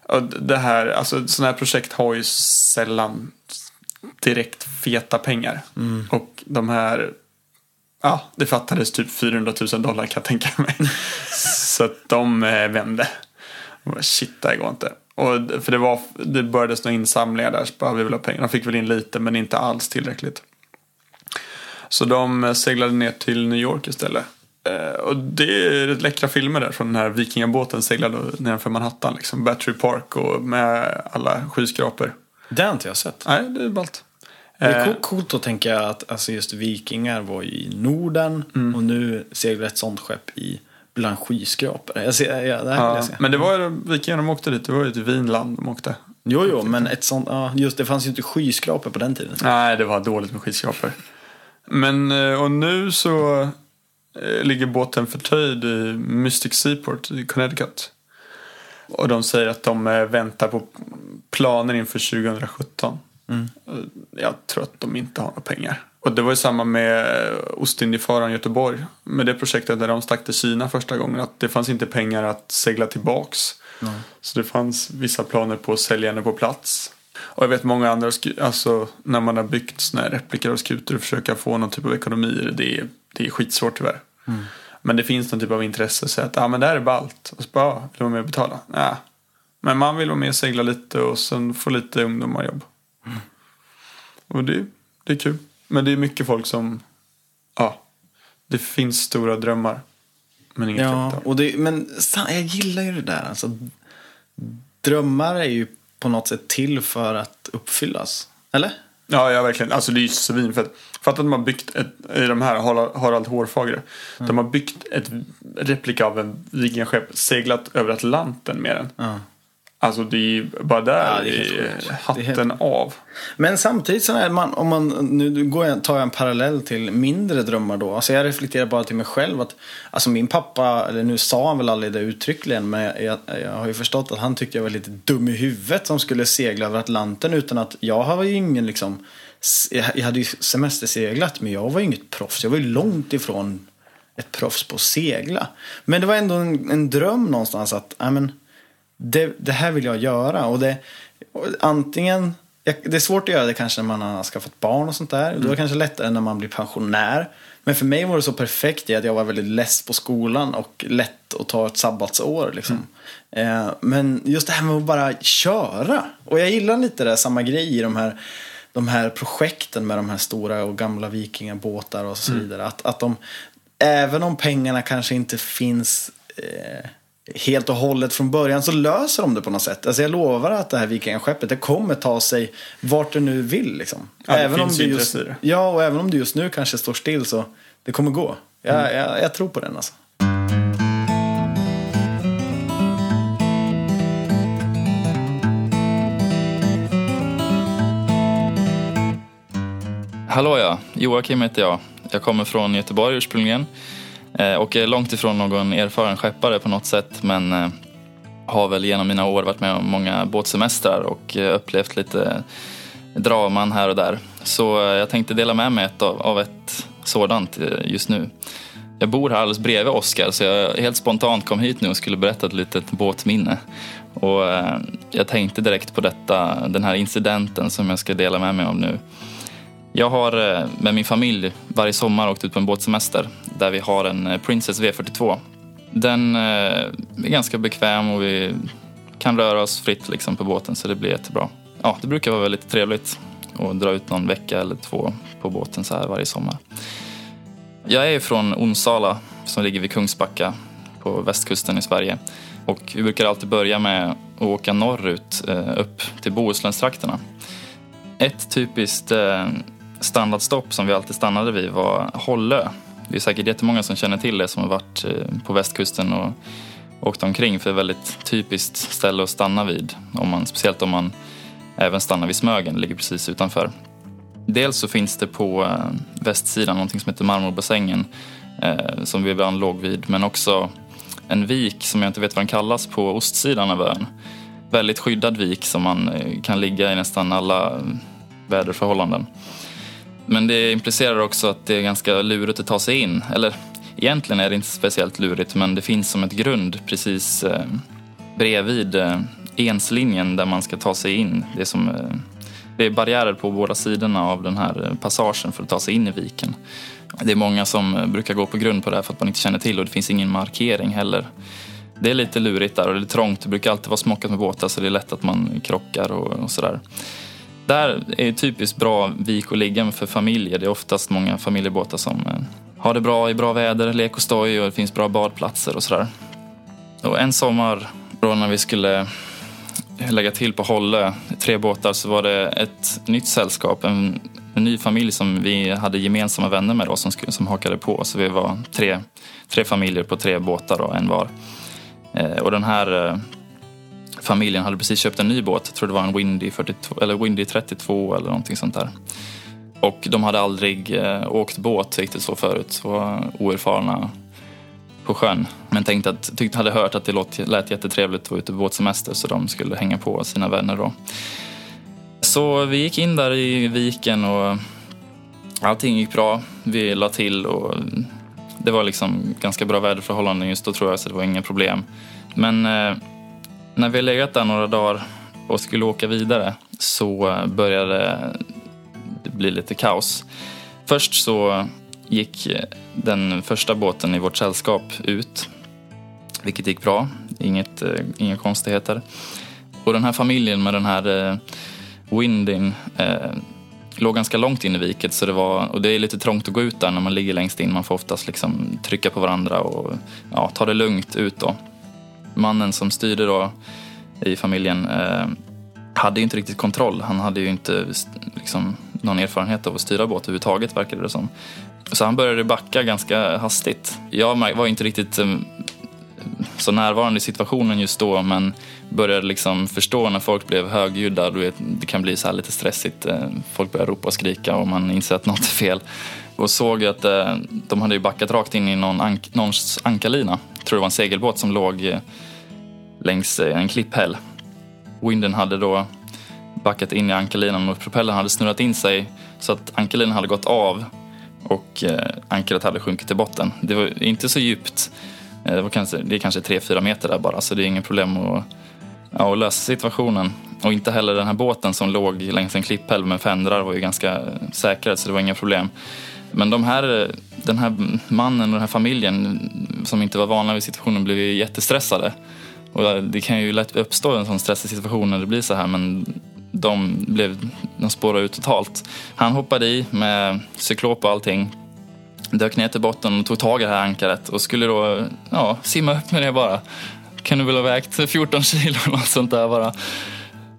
[0.07, 3.31] Och det här, alltså sådana här projekt har ju sällan
[4.19, 5.61] direkt feta pengar.
[6.09, 7.13] Och de här,
[8.03, 10.75] ja, det fattades typ 400 000 dollar kan jag tänka mig.
[11.55, 13.07] Så att de eh, vände.
[13.83, 14.93] Bara, Shit, det här går inte.
[15.15, 18.41] Och, för det, var, det började några insamlingar där, så bara, vi vill ha pengar.
[18.41, 20.43] De fick väl in lite, men inte alls tillräckligt.
[21.89, 24.25] Så de eh, seglade ner till New York istället.
[24.67, 29.13] Eh, och det är rätt läckra filmer där från den här vikingabåten seglade nedanför Manhattan.
[29.15, 32.13] Liksom Battery Park och med alla skyskrapor.
[32.49, 33.23] Det har inte jag sett.
[33.27, 34.03] Nej, det är ballt.
[34.59, 38.43] Det är Eh, co- coolt att tänka att alltså just vikingar var ju i Norden
[38.55, 38.75] Mm.
[38.75, 40.59] och nu seglar ett sånt skepp i
[40.93, 41.97] bland skyskrapor.
[42.01, 43.13] Jag ser, ja, det här ja, jag se.
[43.19, 44.65] men det var ju vikingarna de åkte dit.
[44.65, 45.95] Det var ju till Vinland de åkte.
[46.23, 49.35] Jo, jo, men ett sånt, ja, just det fanns ju inte skyskrapor på den tiden.
[49.43, 50.91] Nej, det var dåligt med skyskrapor.
[51.67, 53.47] Men, eh, och nu så
[54.43, 57.91] ligger båten förtöjd i Mystic Seaport i Connecticut.
[58.87, 60.67] Och de säger att de eh, väntar på
[61.31, 62.99] planer inför 2017.
[63.67, 63.73] Eh,
[64.11, 65.83] Jag tror att de inte har några pengar.
[65.99, 68.85] Och det var ju samma med eh, Ostindiefararen Göteborg.
[69.03, 71.19] Med det projektet där de stack till Kina första gången.
[71.19, 73.39] Att det fanns inte pengar att segla tillbaks.
[74.21, 76.93] Så det fanns vissa planer på att sälja henne på plats.
[77.19, 80.95] Och jag vet många andra, alltså när man har byggt såna här repliker av skutor
[80.95, 83.99] och försöka få någon typ av ekonomi i det är, det är skitsvårt tyvärr.
[84.81, 87.33] Men det finns någon typ av intresse, så att ja men det här är ballt.
[87.37, 88.59] Och så bara, ja, vill du vara med och betala?
[88.67, 88.95] Nej.
[89.59, 92.63] Men man vill vara med och segla lite och sen få lite ungdomarjobb.
[94.27, 94.65] Och det,
[95.03, 95.37] det är kul.
[95.67, 96.79] Men det är mycket folk som,
[97.57, 97.81] ja,
[98.47, 99.79] det finns stora drömmar.
[100.53, 101.27] Men inget Ja, kapital.
[101.29, 101.89] och det, men
[102.27, 103.23] jag gillar ju det där.
[103.29, 103.57] Alltså,
[104.81, 105.67] drömmar är ju
[105.99, 108.27] på något sätt till för att uppfyllas.
[108.51, 108.71] Eller?
[109.07, 109.71] Ja, ja verkligen.
[109.71, 110.73] Alltså det är ju svinfett.
[111.01, 112.55] Fatta att de har byggt ett, i de här
[112.99, 113.81] Harald, Hårfagre.
[114.17, 115.11] De har byggt ett
[115.55, 118.89] replika av en vikingaskepp, seglat över Atlanten med den.
[118.95, 119.19] Ja.
[119.79, 122.93] Alltså det är ju bara där Ja, är hatten helt- av.
[123.37, 126.91] Men samtidigt så är man, om man, nu går jag, tar jag en parallell till
[126.91, 127.95] mindre drömmar då.
[127.95, 129.55] Alltså jag reflekterar bara till mig själv att,
[129.91, 133.51] alltså min pappa, eller nu sa han väl aldrig det uttryckligen, men jag, jag, jag
[133.51, 136.65] har ju förstått att han tyckte jag var lite dum i huvudet som skulle segla
[136.65, 139.05] över Atlanten utan att, jag var ju ingen liksom,
[139.71, 142.43] jag hade ju semesterseglat men jag var ju inget proffs.
[142.43, 143.67] Jag var ju långt ifrån
[144.15, 145.47] ett proffs på att segla.
[145.85, 148.31] Men det var ändå en, en dröm någonstans att, ja men,
[148.97, 150.45] det, det här vill jag göra.
[150.45, 150.77] Och det,
[151.31, 154.95] och antingen, det är svårt att göra det kanske när man har skaffat barn och
[154.95, 155.37] sånt där.
[155.39, 157.29] Då är det kanske lättare när man blir pensionär.
[157.63, 160.53] Men för mig var det så perfekt i att jag var väldigt less på skolan
[160.53, 162.51] och lätt att ta ett sabbatsår.
[162.55, 162.87] Liksom.
[163.31, 166.05] Eh, men just det här med att bara köra.
[166.25, 168.19] Och jag gillar lite det, samma grej i de här
[168.77, 172.65] de här projekten med de här stora och gamla vikingabåtar och så vidare.
[172.65, 173.15] Att, att de,
[173.79, 176.89] även om pengarna kanske inte finns eh,
[177.35, 179.85] helt och hållet från början så löser de det på något sätt.
[179.87, 183.77] Alltså jag lovar att det här vikingaskeppet det kommer ta sig vart det nu vill.
[183.77, 184.09] Liksom.
[184.27, 185.35] Ja, det även finns om ju just, i det.
[185.41, 187.43] Ja, och även om det just nu kanske står still så
[187.83, 188.35] det kommer gå.
[188.61, 188.95] Jag, Mm.
[188.97, 189.93] jag, jag tror på den alltså.
[200.29, 201.79] Hallå ja, Joakim heter jag.
[202.11, 203.65] Jag kommer från Göteborg ursprungligen
[204.37, 207.69] eh, och är långt ifrån någon erfaren skeppare på något sätt men eh,
[208.45, 212.43] har väl genom mina år varit med om många båtsemestrar och eh, upplevt lite
[213.15, 214.19] draman här och där.
[214.43, 218.29] Så eh, jag tänkte dela med mig ett av, av ett sådant just nu.
[218.99, 222.17] Jag bor här alldeles bredvid Oskar så jag helt spontant kom hit nu och skulle
[222.17, 223.57] berätta ett litet båtminne.
[224.13, 224.41] Och
[225.11, 228.75] jag tänkte direkt på detta, den här incidenten som jag ska dela med mig av
[228.75, 228.99] nu.
[229.93, 233.79] Jag har eh, med min familj varje sommar åkt ut på en båtsemester där vi
[233.79, 235.39] har en eh, Princess V42.
[235.91, 238.53] Den eh, är ganska bekväm och vi
[239.19, 241.49] kan röra oss fritt liksom på båten så det blir jättebra.
[241.81, 243.19] Ja, det brukar vara väldigt trevligt
[243.59, 246.57] att dra ut någon vecka eller två på båten så här varje sommar.
[247.85, 250.53] Jag är från Onsala som ligger vid Kungsbacka
[250.99, 252.17] på västkusten i Sverige.
[252.65, 255.43] Och vi brukar alltid börja med att åka norrut
[255.77, 257.19] upp till Bohuslänstrakterna.
[258.17, 259.11] Ett typiskt
[259.99, 262.67] standardstopp som vi alltid stannade vid var Hållö.
[263.09, 266.33] Det är säkert jättemånga som känner till det som har varit eh, på västkusten och
[266.99, 269.95] åkt omkring för det är ett väldigt typiskt ställe att stanna vid.
[270.13, 271.11] Om man, speciellt om man
[271.77, 273.71] även stannar vid Smögen, det ligger precis utanför.
[274.45, 275.85] Dels så finns det på eh,
[276.21, 278.05] västsidan någonting som heter Marmorbassängen
[278.61, 280.69] eh, som vi ibland låg vid, men också
[281.27, 284.05] en vik som jag inte vet vad den kallas på ostsidan av ön.
[284.71, 287.81] Väldigt skyddad vik som man eh, kan ligga i nästan alla
[288.47, 289.25] väderförhållanden.
[290.29, 293.23] Men det implicerar också att det är ganska lurigt att ta sig in.
[293.33, 293.53] Eller
[293.97, 297.65] egentligen är det inte speciellt lurigt men det finns som ett grund precis eh,
[298.37, 299.19] bredvid eh,
[299.57, 301.45] enslinjen där man ska ta sig in.
[301.55, 302.17] Det är, som, eh,
[302.77, 305.93] det är barriärer på båda sidorna av den här eh, passagen för att ta sig
[305.93, 306.55] in i viken.
[307.21, 309.27] Det är många som eh, brukar gå på grund på det här för att man
[309.27, 311.27] inte känner till och det finns ingen markering heller.
[311.99, 313.41] Det är lite lurigt där och det är trångt.
[313.41, 316.27] Det brukar alltid vara smockat med båtar så det är lätt att man krockar och,
[316.27, 316.79] och sådär.
[317.67, 320.59] Där är typiskt bra vik och liggen för familjer.
[320.59, 322.33] Det är oftast många familjebåtar som eh,
[322.77, 325.83] har det bra i bra väder, lek och stoj och det finns bra badplatser och
[325.83, 326.07] sådär.
[327.03, 327.87] Och en sommar
[328.19, 329.07] då när vi skulle
[330.09, 334.19] lägga till på Hållö, tre båtar, så var det ett nytt sällskap, en,
[334.55, 338.03] en ny familj som vi hade gemensamma vänner med då som, skulle, som hakade på.
[338.03, 338.99] Så vi var tre,
[339.49, 341.27] tre familjer på tre båtar då, en var.
[342.13, 343.17] Eh, och den här eh,
[344.27, 345.61] familjen hade precis köpt en ny båt.
[345.65, 348.89] Jag tror det var en Windy, 42, eller Windy 32 eller någonting sånt där.
[349.79, 352.71] Och de hade aldrig eh, åkt båt riktigt så förut.
[352.71, 354.09] Så var oerfarna
[355.05, 355.47] på sjön.
[355.69, 358.57] Men tänkte att, tyckte, hade hört att det låt, lät jättetrevligt att vara ute på
[358.57, 360.91] båtsemester så de skulle hänga på sina vänner då.
[362.21, 364.57] Så vi gick in där i viken och
[365.61, 366.41] allting gick bra.
[366.63, 367.75] Vi la till och
[368.57, 371.83] det var liksom ganska bra väderförhållanden just då tror jag så det var inga problem.
[372.33, 372.97] Men eh,
[373.77, 375.03] när vi legat där några dagar
[375.47, 378.19] och skulle åka vidare så började
[379.23, 380.25] det bli lite kaos.
[380.85, 381.65] Först så
[382.07, 382.47] gick
[382.93, 385.49] den första båten i vårt sällskap ut,
[386.43, 387.07] vilket gick bra.
[387.39, 389.01] Inget, eh, inga konstigheter.
[389.83, 391.37] Och den här familjen med den här eh,
[392.09, 393.31] Windin eh,
[393.95, 396.53] låg ganska långt in i viket så det var, och det är lite trångt att
[396.53, 397.73] gå ut där när man ligger längst in.
[397.73, 399.93] Man får oftast liksom trycka på varandra och
[400.31, 401.55] ja, ta det lugnt ut då.
[402.37, 403.51] Mannen som styrde då
[404.21, 405.25] i familjen eh,
[405.93, 407.01] hade ju inte riktigt kontroll.
[407.01, 407.85] Han hade ju inte
[408.35, 411.29] liksom, någon erfarenhet av att styra båt överhuvudtaget verkade det som.
[411.91, 413.99] Så han började backa ganska hastigt.
[414.09, 415.35] Jag var inte riktigt eh,
[416.57, 418.53] så närvarande i situationen just då men
[418.89, 421.31] började liksom förstå när folk blev högljudda.
[421.31, 423.05] Du vet, det kan bli så här lite stressigt.
[423.05, 425.79] Eh, folk börjar ropa och skrika och man inser att något är fel.
[426.35, 427.35] Och såg att eh,
[427.67, 430.39] de hade backat rakt in i någon ank någons ankarlina.
[430.67, 431.99] Jag tror det var en segelbåt som låg eh,
[433.03, 434.17] längs eh, en klipphäll.
[435.01, 435.85] Winden hade då
[436.63, 439.05] backat in i ankarlinan och propellern hade snurrat in sig
[439.39, 440.85] så att ankarlinan hade gått av
[441.43, 443.51] och eh, ankaret hade sjunkit till botten.
[443.61, 444.91] Det var inte så djupt.
[445.43, 448.17] Det, var kanske, det är kanske 3-4 meter där bara så det är inget problem
[448.17, 448.43] att,
[449.11, 450.33] ja, att lösa situationen.
[450.63, 453.79] Och inte heller den här båten som låg längs en klipphäll med fendrar var ju
[453.79, 455.69] ganska säkrad så det var inga problem.
[456.37, 457.75] Men de här, den här
[458.07, 459.49] mannen och den här familjen
[459.85, 462.13] som inte var vana vid situationen blev ju jättestressade.
[462.73, 465.67] Och det kan ju lätt uppstå en sån stressig situation när det blir så här
[465.67, 466.05] men
[466.51, 468.89] de, blev, de spårade ut totalt.
[469.15, 471.55] Han hoppade i med cyklop och allting.
[472.31, 475.57] Dök ner till botten och tog tag i det här ankaret och skulle då ja,
[475.61, 476.59] simma upp med det bara.
[477.23, 479.73] Kunde väl ha vägt 14 kilo eller något sånt där bara.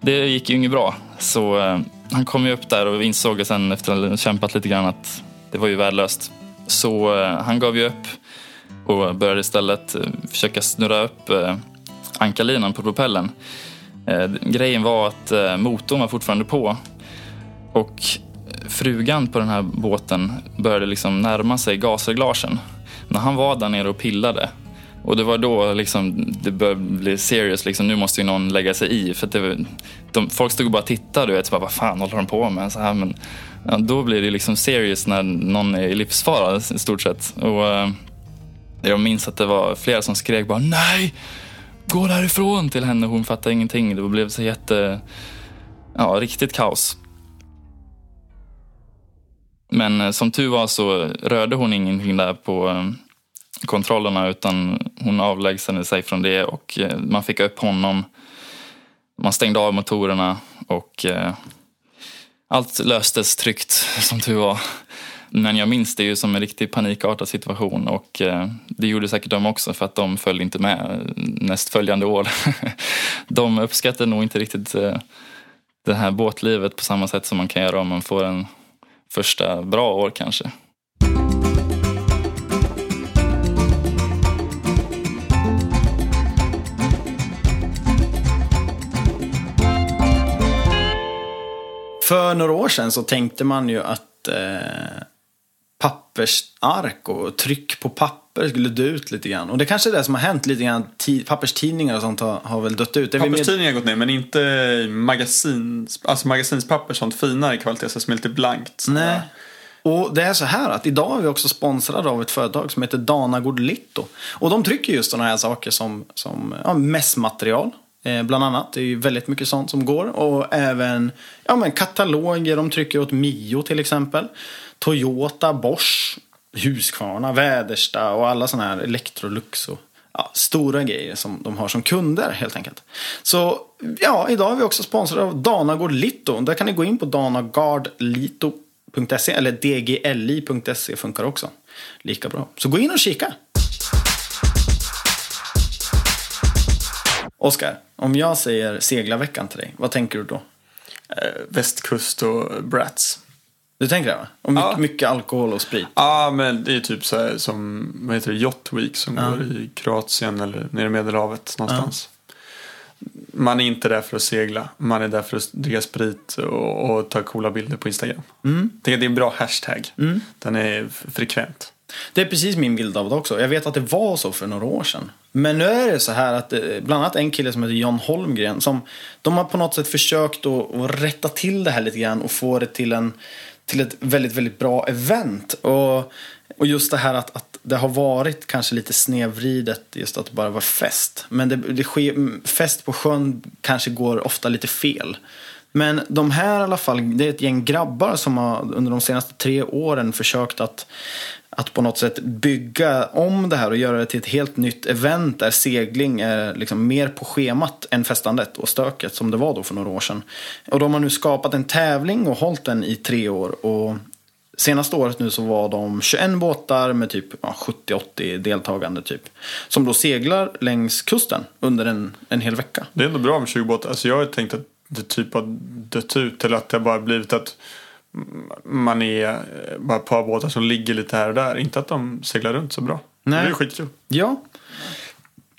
[0.01, 0.95] Det gick ju inget bra.
[1.19, 1.79] Så eh,
[2.13, 5.23] han kom ju upp där och insåg sen efter att ha kämpat lite grann att
[5.51, 6.33] det var ju värdelöst.
[6.67, 8.07] Så eh, han gav ju upp
[8.87, 11.57] och började istället eh, försöka snurra upp eh,
[12.19, 13.31] ankarlinan på propellen.
[14.07, 16.77] Eh, grejen var att eh, motorn var fortfarande på
[17.73, 18.03] och
[18.69, 22.59] frugan på den här båten började liksom närma sig gasreglagen.
[23.09, 24.49] När han var där nere och pillade
[25.09, 27.65] och det var då liksom, det började bli serious.
[27.65, 29.15] Liksom, nu måste ju någon lägga sig i.
[29.15, 29.65] För det,
[30.13, 31.27] de, folk stod och bara tittade.
[31.27, 32.73] Du vet, så bara, vad fan håller de på med?
[32.73, 33.15] Så här, men,
[33.67, 37.35] ja, då blir det liksom serious när någon är i livsfara i stort sett.
[37.37, 37.91] Och, eh,
[38.83, 41.15] jag minns att det var flera som skrek bara nej,
[41.87, 43.07] gå därifrån till henne.
[43.07, 43.97] Hon fattade ingenting.
[43.97, 45.01] Det blev så jätte,
[45.97, 46.97] ja, riktigt kaos.
[49.71, 53.08] Men eh, som tur var så rörde hon ingenting där på eh,
[53.67, 58.05] kontrollerna utan hon avlägsnade sig från det och eh, man fick upp honom.
[59.23, 61.33] Man stängde av motorerna och eh,
[62.49, 64.61] allt löstes tryggt som tur var.
[65.31, 69.31] Men jag minns det ju som en riktigt panikartad situation och eh, det gjorde säkert
[69.31, 72.29] de också för att de följde inte med eh, nästföljande år.
[73.29, 74.97] de uppskattade nog inte riktigt eh,
[75.85, 78.47] det här båtlivet på samma sätt som man kan göra om man får en
[79.13, 80.51] första bra år kanske.
[92.09, 95.03] För några år sedan så tänkte man ju att eh,
[95.81, 99.51] pappersark och tryck på papper skulle dö ut lite grann.
[99.51, 100.87] Och det kanske är det som har hänt lite grann.
[101.27, 103.13] Papperstidningar och sånt har, har väl dött ut.
[103.13, 108.29] Papperstidningar har gått ner men inte magasins, alltså magasinspapper sånt finare kvalitet som är lite
[108.29, 108.87] blankt.
[108.89, 109.21] Nej.
[109.83, 112.83] Och det är så här att idag är vi också sponsrade av ett företag som
[112.83, 114.05] heter Danagård Litto.
[114.33, 117.71] Och de trycker just sådana här saker som, som ja, mässmaterial.
[118.09, 118.73] Eh, bland annat.
[118.73, 120.07] Det är ju väldigt mycket sånt som går.
[120.07, 121.13] Och även
[121.45, 122.57] ja, men kataloger.
[122.57, 124.29] De trycker åt Mio till exempel.
[124.79, 126.19] Toyota, Bosch,
[126.53, 129.79] Husqvarna, Vädersta och alla sådana här Electrolux och
[130.13, 132.83] ja, stora grejer som de har som kunder helt enkelt.
[133.23, 133.61] Så
[134.01, 136.41] ja, idag är vi också sponsrade av Danagård Lito.
[136.41, 141.51] Där kan ni gå in på danagardlito.se eller dgli.se funkar också.
[142.03, 142.49] Lika bra.
[142.57, 143.33] Så gå in och kika.
[147.39, 150.43] Oskar, om jag säger seglarveckan till dig, vad tänker du då?
[151.09, 153.21] Eh, västkust och Brats.
[153.79, 154.27] Du tänker det va?
[154.43, 154.77] Och mycket, ja.
[154.79, 155.87] mycket alkohol och sprit?
[155.95, 159.31] Ja, men det är typ så här som, vad heter det, Yacht Week som ja.
[159.31, 162.09] går i Kroatien eller nere i Medelhavet någonstans.
[162.13, 162.35] Ja.
[163.33, 166.91] Man är inte där för att segla, man är där för att dricka sprit och,
[166.91, 168.23] och ta coola bilder på Instagram.
[168.45, 168.71] Mm.
[168.83, 169.93] Det är en bra hashtag.
[169.99, 170.21] Mm.
[170.39, 171.73] Den är frekvent.
[172.13, 173.41] Det är precis min bild av det också.
[173.41, 175.11] Jag vet att det var så för några år sedan.
[175.33, 177.99] Men nu är det så här att eh, bland annat en kille som heter John
[177.99, 178.81] Holmgren som
[179.23, 182.31] de har på något sätt försökt att, att rätta till det här lite grann och
[182.31, 183.13] få det till, en,
[183.67, 185.53] till ett väldigt, väldigt bra event.
[185.53, 186.13] Och,
[186.59, 190.33] och just det här att, att det har varit kanske lite snedvridet just att det
[190.33, 191.27] bara var fest.
[191.29, 195.17] Men det, det sker, fest på sjön kanske går ofta lite fel.
[195.73, 199.01] Men de här i alla fall, det är ett gäng grabbar som har under de
[199.01, 200.87] senaste tre åren försökt att
[201.59, 204.87] att på något sätt bygga om det här och göra det till ett helt nytt
[204.87, 209.55] event där segling är liksom mer på schemat än festandet och stöket som det var
[209.55, 210.23] då för några år sedan.
[210.71, 213.67] Och de har nu skapat en tävling och hållit den i tre år.
[213.67, 213.97] Och
[214.57, 219.29] senaste året nu så var de 21 båtar med typ ja, 70-80 deltagande typ.
[219.69, 222.87] Som då seglar längs kusten under en, en hel vecka.
[222.93, 223.89] Det är ändå bra med 20 båtar.
[223.89, 227.33] Alltså jag har tänkt att det typ har dött ut eller att det bara blivit
[227.33, 227.57] att
[228.65, 231.57] man är eh, bara ett par båtar som ligger lite här och där.
[231.57, 233.01] Inte att de seglar runt så bra.
[233.23, 233.43] Nej.
[233.43, 233.87] Det är skitkul.
[234.09, 234.43] Ja.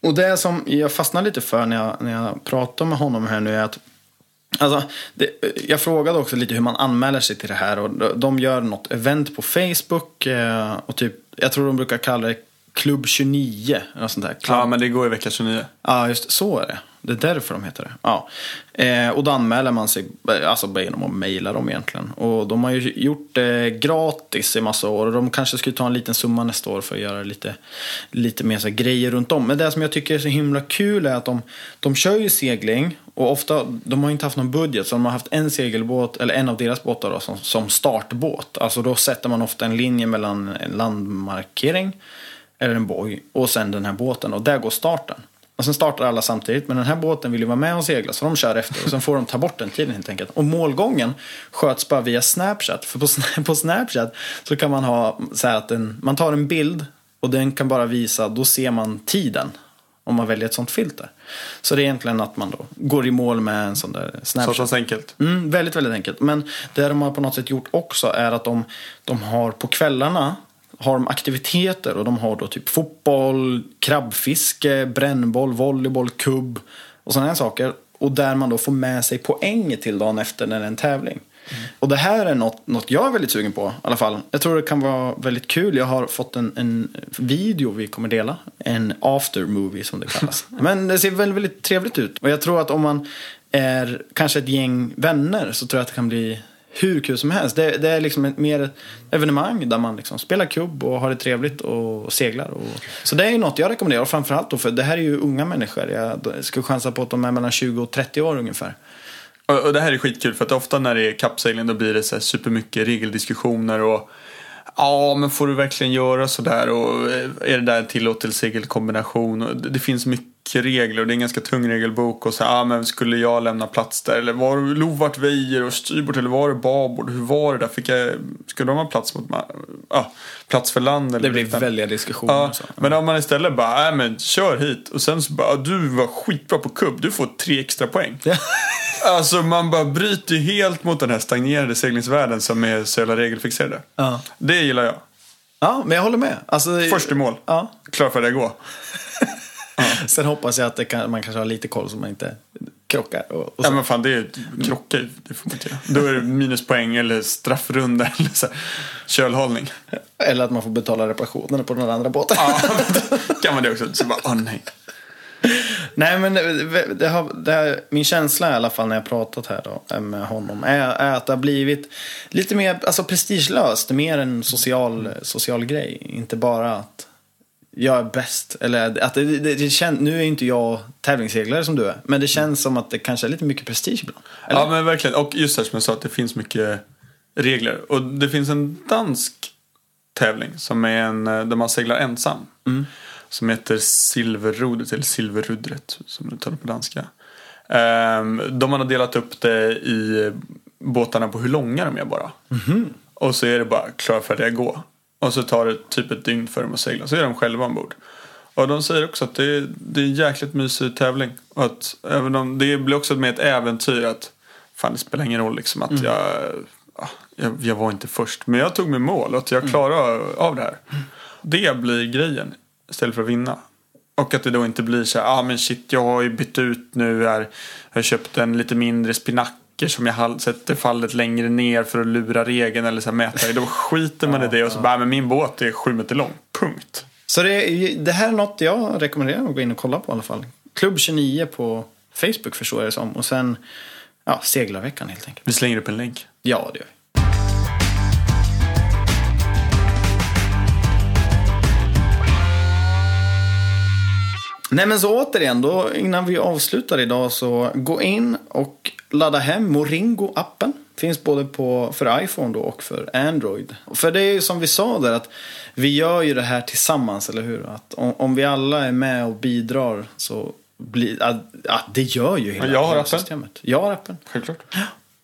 [0.02, 3.40] Och det som jag fastnar lite för när jag, när jag pratar med honom här
[3.40, 3.80] nu är att
[4.60, 4.84] Alltså,
[5.14, 5.30] det,
[5.68, 8.92] jag frågade också lite hur man anmäler sig till det här och de gör något
[8.92, 12.36] event på Facebook eh, och typ, jag tror de brukar kalla det
[12.74, 13.82] Klubb 29.
[13.96, 14.34] Eller sånt där.
[14.34, 14.58] Klubb.
[14.58, 15.66] Ja, men det går i vecka 29.
[15.82, 16.80] Ja, just så är det.
[17.02, 17.92] Det är därför de heter det.
[18.02, 18.30] Ja.
[18.74, 22.12] Eh, och då anmäler man sig eh, alltså bara genom att mejla dem egentligen.
[22.12, 25.08] Och de har ju gjort det gratis i massa år.
[25.08, 27.56] Och de kanske skulle ta en liten summa nästa år för att göra lite,
[28.12, 29.48] lite mer så grejer runt om.
[29.48, 31.42] Men det som jag tycker är så himla kul är att de,
[31.80, 32.98] de kör ju segling.
[33.14, 34.88] Och ofta, de har inte haft någon budget.
[34.88, 38.58] Så de har haft en segelbåt, eller en av deras båtar då, som, som startbåt.
[38.58, 41.98] Alltså då sätter man ofta en linje mellan en landmarkering
[42.60, 45.22] eller en boj och sen den här båten och där går starten.
[45.60, 46.68] Och sen startar alla samtidigt.
[46.68, 48.14] Men den här båten vill ju vara med och segla.
[48.14, 48.84] Så de kör efter.
[48.84, 50.30] Och sen får de ta bort den tiden helt enkelt.
[50.34, 51.14] Och målgången
[51.52, 52.86] sköts bara via Snapchat.
[52.86, 56.34] För på, Sna- på Snapchat så kan man ha så här att den, man tar
[56.34, 56.86] en bild.
[57.20, 59.52] Och den kan bara visa, då ser man tiden.
[60.04, 61.12] Om man väljer ett sånt filter.
[61.62, 64.26] Så det är egentligen att man då går i mål med en sån där Så
[64.26, 64.58] Snapchat.
[64.58, 65.16] pass enkelt.
[65.20, 66.20] Mm, väldigt, väldigt enkelt.
[66.20, 66.44] Men
[66.74, 68.64] det de har på något sätt gjort också är att de,
[69.04, 70.36] de har på kvällarna
[70.80, 76.60] har de aktiviteter och de har då typ fotboll, krabbfiske, brännboll, volleyboll, kubb
[77.04, 77.74] och sådana här saker.
[77.98, 80.76] Och där man då får med sig poäng till dagen efter när det är en
[80.76, 81.20] tävling.
[81.80, 84.20] Och det här är något, något jag är väldigt sugen på i alla fall.
[84.32, 85.78] Jag tror det kan vara väldigt kul.
[85.78, 88.38] Jag har fått en, en video vi kommer dela.
[88.60, 90.46] En after movie som det kallas.
[90.50, 92.18] Men det ser väldigt, väldigt trevligt ut.
[92.18, 93.08] Och jag tror att om man
[93.52, 96.40] är kanske ett gäng vänner så tror jag att det kan bli
[96.82, 97.56] hur kul som helst.
[97.56, 98.70] Det, det är liksom ett mer
[99.12, 102.50] evenemang där man liksom spelar kubb och har det trevligt och seglar.
[102.50, 102.64] Och...
[103.04, 104.02] Så det är ju något jag rekommenderar.
[104.02, 105.90] Och framförallt då för det här är ju unga människor.
[105.90, 108.76] Jag skulle chansa på att de är mellan 20 och 30 år ungefär.
[109.46, 111.94] Och, och det här är skitkul för att ofta när det är kappsegling då blir
[111.94, 114.10] det så här supermycket regeldiskussioner och
[114.76, 119.62] Ja, men får du verkligen göra sådär och eh, är det där en tillåten segelkombination?
[119.70, 122.86] Det finns mycket regler och det är en ganska tung regelbok och så ja men
[122.86, 126.56] skulle jag lämna plats där eller var det lovart väjer och styrbord eller var det
[126.56, 127.10] babord?
[127.10, 127.68] Hur var det där?
[127.68, 128.12] Fick jag,
[128.48, 129.26] skulle de ha plats mot
[129.90, 130.12] ja,
[130.48, 131.10] plats för land?
[131.16, 131.66] Eller Det blir liknande?
[131.66, 132.50] väldiga diskussioner.
[132.54, 132.64] Så.
[132.76, 136.08] men om man istället bara, nej men kör hit och sen så bara, du var
[136.08, 138.20] skitbra på kubb, du får tre extra poäng.
[139.06, 143.16] Alltså man bara bryter ju helt mot den här stagnerade seglingsvärlden som är så jävla
[143.16, 143.82] regelfixerade.
[143.96, 144.22] Ja.
[144.38, 144.96] Det gillar jag.
[145.60, 146.38] ja, men jag håller med.
[146.46, 147.36] Alltså, Först i mål.
[147.46, 147.72] Ja.
[147.92, 148.52] Klar för det gå.
[150.08, 152.36] Sen hoppas jag att det kan, man kanske har lite koll så man inte
[152.88, 153.32] krockar.
[153.32, 153.72] Och, och Ja så.
[153.72, 154.30] men fan det är
[154.64, 155.80] krocka det får man inte göra.
[155.88, 158.56] Då är det minuspoäng eller straffrunda eller så här,
[159.08, 159.72] kölhållning.
[160.18, 162.38] Eller att man får betala reparationerna på den andra båten.
[162.40, 162.62] Ja,
[163.44, 163.94] kan man det också.
[163.94, 164.64] Så bara, åh nej.
[165.96, 169.48] Nej men det, det har, det har, min känsla i alla fall när jag pratat
[169.48, 171.92] här då, med honom är, är att det har blivit
[172.30, 173.92] lite mer alltså, prestigelöst.
[173.92, 175.98] Mer en social, social grej.
[176.02, 176.84] Inte bara
[177.72, 178.56] jag är bäst.
[178.62, 182.02] Eller att det, det, det känns, nu är inte jag tävlingsseglare som du är.
[182.04, 184.26] Men det känns som att det kanske är lite mycket prestige ibland.
[184.48, 184.60] Eller?
[184.60, 185.16] Ja men verkligen.
[185.16, 186.80] Och just det som jag sa att det finns mycket
[187.36, 187.92] regler.
[187.92, 189.34] Och det finns en dansk
[190.14, 192.46] tävling som är en där man seglar ensam.
[193.30, 197.06] Som heter Silverrodret eller Silverrudret som det talar på danska.
[197.70, 200.32] Ehm, de har delat upp det i
[200.80, 202.32] båtarna på hur långa de är bara.
[203.14, 204.84] Och så är det bara klar för det gå.
[205.20, 207.08] Och så tar det typ ett dygn för dem att segla.
[207.08, 207.96] Så är de själva ombord.
[208.54, 211.32] Och de säger också att det är, det är en jäkligt mysig tävling.
[211.50, 214.32] Och att även om det blir också med ett äventyr att
[214.76, 216.18] fan det spelar ingen roll liksom att jag,
[216.98, 218.48] ja, jag, jag var inte först.
[218.48, 220.78] Men jag tog mig mål och att jag klarade av det här.
[221.42, 222.54] Det blir grejen
[222.90, 223.60] istället för att vinna.
[224.16, 226.58] Och att det då inte blir så här, ah men shit jag har ju bytt
[226.58, 227.40] ut nu här.
[227.40, 229.14] Jag har köpt en lite mindre
[229.80, 233.54] spinacker som jag sätter fallet längre ner för att lura regeln eller så här mäta.
[233.54, 236.16] Då skiter man i det och så bara, "Ah, men min båt är sju meter
[236.16, 236.32] lång.
[236.60, 237.06] Punkt.
[237.26, 240.14] Så det, det här är något jag rekommenderar att gå in och kolla på i
[240.14, 240.46] alla fall.
[240.74, 243.12] Klubb 29 på Facebook förstår jag det som.
[243.12, 243.58] Och sen
[244.26, 245.48] ja, seglarveckan helt enkelt.
[245.48, 246.28] Vi slänger upp en länk.
[246.42, 246.99] Ja, det gör vi.
[254.72, 259.76] Nej men så återigen då, innan vi avslutar idag så gå in och ladda hem
[259.78, 260.74] Moringo-appen.
[260.98, 263.76] Finns både på, för iPhone då och för Android.
[263.94, 265.30] För det är ju som vi sa där att
[265.74, 267.66] vi gör ju det här tillsammans, eller hur?
[267.66, 271.36] Att om, om vi alla är med och bidrar så blir, att,
[271.70, 273.20] att det gör ju hela, Jag har hela appen.
[273.20, 273.60] systemet.
[273.62, 274.18] Jag har appen.
[274.26, 274.76] Självklart.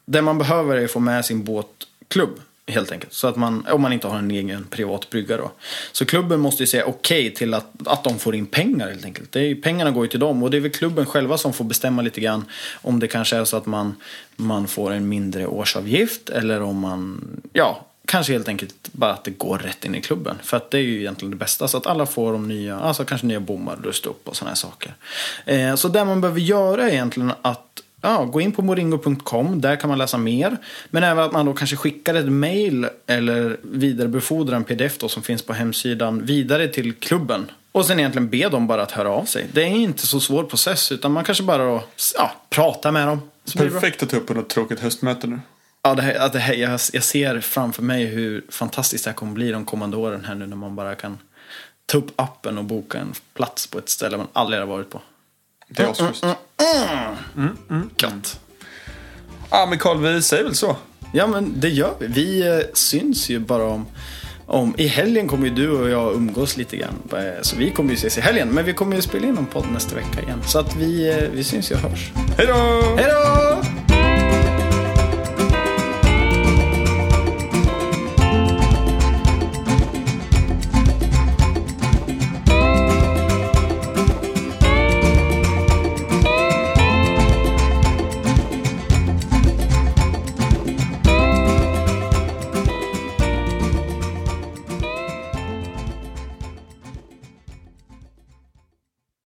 [0.05, 2.39] Det man behöver är att få med sin båtklubb.
[2.67, 3.13] Helt enkelt.
[3.13, 5.51] Så att man, om man inte har en egen privat brygga då.
[5.91, 9.32] Så klubben måste ju säga okej till att, att de får in pengar helt enkelt.
[9.32, 11.65] Det är, pengarna går ju till dem och det är väl klubben själva som får
[11.65, 12.45] bestämma lite grann.
[12.82, 13.95] Om det kanske är så att man,
[14.36, 19.32] man får en mindre årsavgift eller om man, ja, kanske helt enkelt bara att det
[19.32, 20.38] går rätt in i klubben.
[20.43, 21.68] För att det är ju egentligen det bästa.
[21.68, 24.55] Så att alla får de nya, alltså kanske nya bommar, rusta upp och sådana här
[24.55, 24.95] saker.
[25.45, 29.76] Eh, så det man behöver göra är egentligen att Ja, gå in på moringo.com, där
[29.76, 30.58] kan man läsa mer.
[30.89, 35.24] Men även att man då kanske skickar ett mail eller vidarebefordrar en pdf då, som
[35.24, 37.51] finns på hemsidan vidare till klubben.
[37.72, 39.47] Och sen egentligen be dem bara att höra av sig.
[39.53, 41.84] Det är inte så svår process utan man kanske bara då,
[42.18, 43.22] ja, pratar med dem.
[43.58, 45.39] Perfekt att ta upp på något tråkigt höstmöte nu.
[45.84, 49.34] Ja, det här, det här, jag, jag ser framför mig hur fantastiskt det här kommer
[49.34, 51.18] bli de kommande åren här nu när man bara kan
[51.86, 55.01] ta upp appen och boka en plats på ett ställe man aldrig har varit på.
[55.68, 56.26] Det är asschysst.
[57.97, 58.39] Gött.
[59.51, 60.76] Ja men Karl, vi säger väl så.
[61.13, 62.07] Ja men det gör vi.
[62.07, 63.86] Vi eh, syns ju bara om
[64.47, 66.93] om, I helgen kommer ju du och jag umgås lite grann.
[67.11, 68.49] Eh, Så vi kommer ju ses i helgen.
[68.49, 70.41] Men vi kommer ju spela in en podd nästa vecka igen.
[70.47, 72.11] Så att vi, eh, vi syns ju och hörs.
[72.38, 72.53] Hej då!
[72.97, 73.63] Hej då!